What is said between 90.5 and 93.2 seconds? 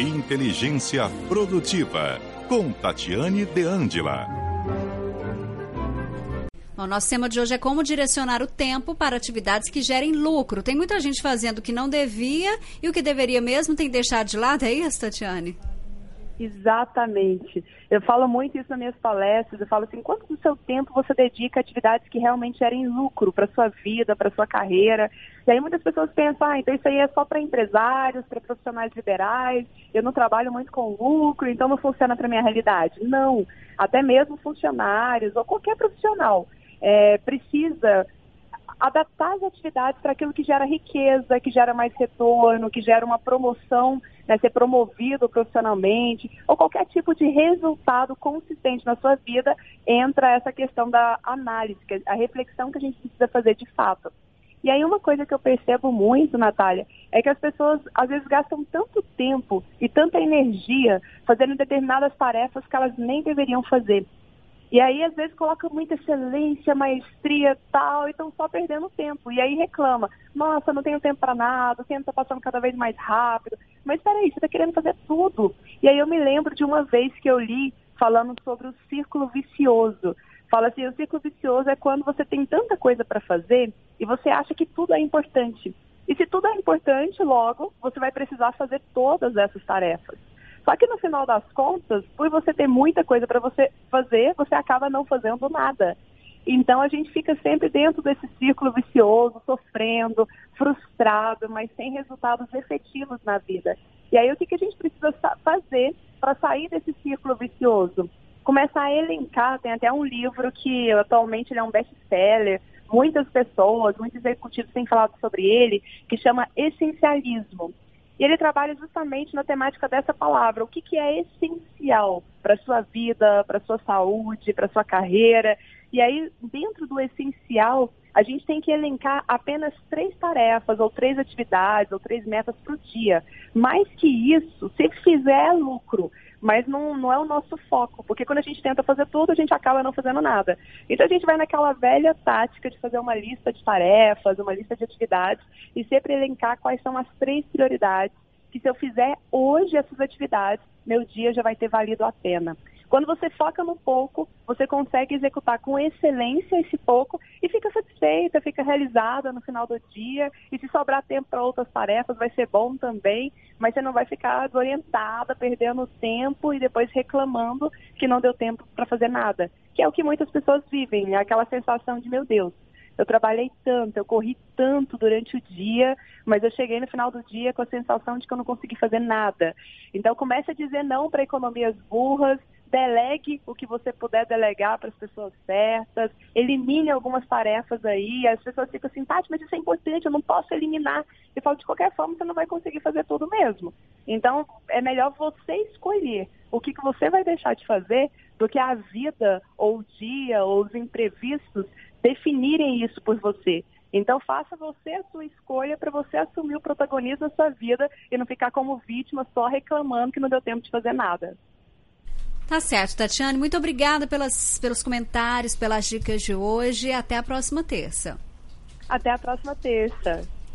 Só que no final das contas, por você ter muita